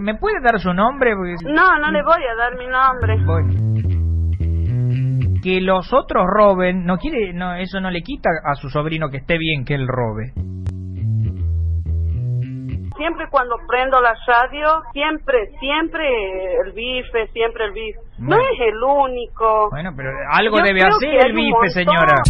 [0.00, 1.14] ¿Me puede dar su nombre?
[1.14, 3.16] No, no le voy a dar mi nombre.
[3.24, 3.62] Voy.
[5.42, 9.16] Que los otros roben, no quiere, no, eso no le quita a su sobrino que
[9.18, 10.32] esté bien que él robe.
[12.96, 16.06] Siempre cuando prendo la radio, siempre, siempre
[16.64, 17.98] el bife, siempre el bife.
[18.18, 19.70] No es el único.
[19.70, 22.22] Bueno, pero algo Yo debe hacer el bife, señora.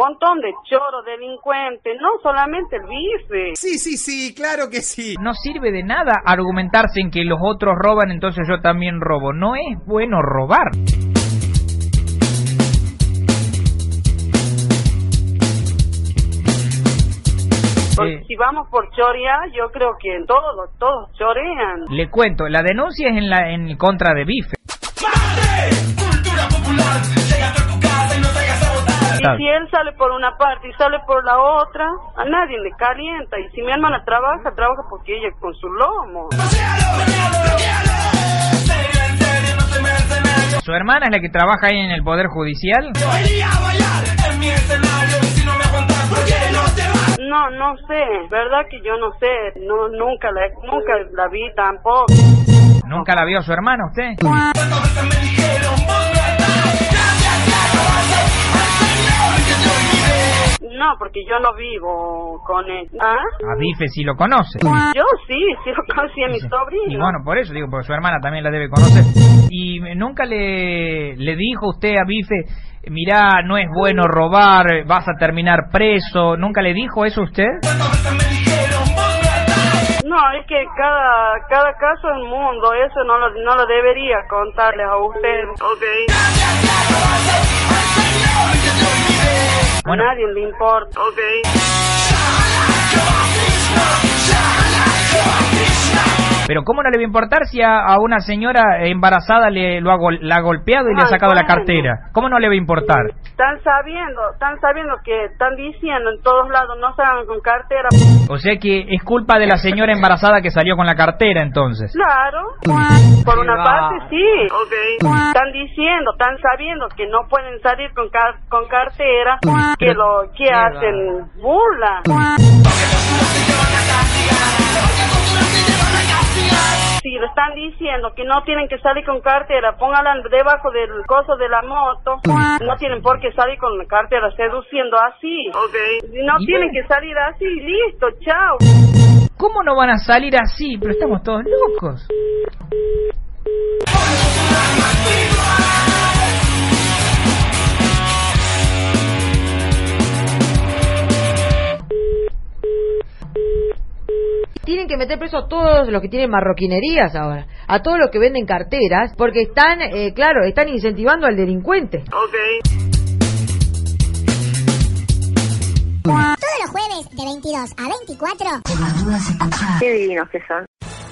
[0.00, 3.52] Montón, un montón de choros, delincuentes, no solamente el bife.
[3.54, 5.14] Sí, sí, sí, claro que sí.
[5.20, 9.32] No sirve de nada argumentarse en que los otros roban, entonces yo también robo.
[9.32, 10.70] No es bueno robar.
[17.96, 18.24] Porque Eh.
[18.26, 21.84] si vamos por chorear, yo creo que todos, todos chorean.
[21.90, 24.56] Le cuento, la denuncia es en la en contra de bife.
[29.36, 31.86] Si él sale por una parte y sale por la otra,
[32.16, 33.38] a nadie le calienta.
[33.38, 36.28] Y si mi hermana trabaja, trabaja porque ella con su lomo.
[40.62, 42.92] Su hermana es la que trabaja ahí en el Poder Judicial.
[47.18, 52.12] No, no sé, verdad que yo no sé, no, nunca la, nunca la vi tampoco.
[52.86, 54.16] ¿Nunca la vio a su hermana usted?
[60.90, 62.88] No, porque yo no vivo con él.
[63.00, 63.14] ¿Ah?
[63.14, 64.58] A bife sí lo conoce.
[64.62, 67.02] Yo sí, sí lo conocí a mi Y sobrino.
[67.04, 69.04] bueno, por eso digo, porque su hermana también la debe conocer.
[69.50, 72.34] Y nunca le, le dijo usted a Bife,
[72.88, 76.36] mirá, no es bueno robar, vas a terminar preso.
[76.36, 77.46] ¿Nunca le dijo eso a usted?
[80.04, 84.16] No, es que cada, cada caso es un mundo, eso no lo, no lo debería
[84.28, 85.44] contarles a usted.
[85.62, 85.84] Ok.
[89.84, 90.02] Bueno.
[90.02, 91.00] A nadie le importa.
[91.00, 92.09] Ok.
[96.50, 99.92] Pero ¿cómo no le va a importar si a, a una señora embarazada le lo
[99.92, 102.10] ha, gol- la ha golpeado y le ha sacado la cartera?
[102.12, 103.06] ¿Cómo no le va a importar?
[103.22, 107.88] Están sabiendo, están sabiendo que están diciendo en todos lados no salgan con cartera.
[108.28, 111.92] O sea que es culpa de la señora embarazada que salió con la cartera entonces.
[111.94, 112.42] Claro.
[113.24, 113.64] Por una va.
[113.64, 114.26] parte sí.
[115.28, 119.38] Están diciendo, están sabiendo que no pueden salir con car- con cartera,
[119.78, 122.02] que lo que hacen burla.
[127.20, 131.48] Le están diciendo que no tienen que salir con cartera, póngala debajo del coso de
[131.48, 132.18] la moto.
[132.64, 135.50] No tienen por qué salir con la cartera seduciendo así.
[136.24, 138.56] No tienen que salir así, listo, chao.
[139.36, 140.76] ¿Cómo no van a salir así?
[140.78, 142.06] Pero estamos todos locos.
[154.90, 158.44] Que meter preso a todos los que tienen marroquinerías ahora, a todos los que venden
[158.44, 162.02] carteras, porque están, eh, claro, están incentivando al delincuente.
[166.02, 166.26] Todos
[166.60, 168.46] los jueves de 22 a 24.
[169.78, 170.66] Qué divinos que son.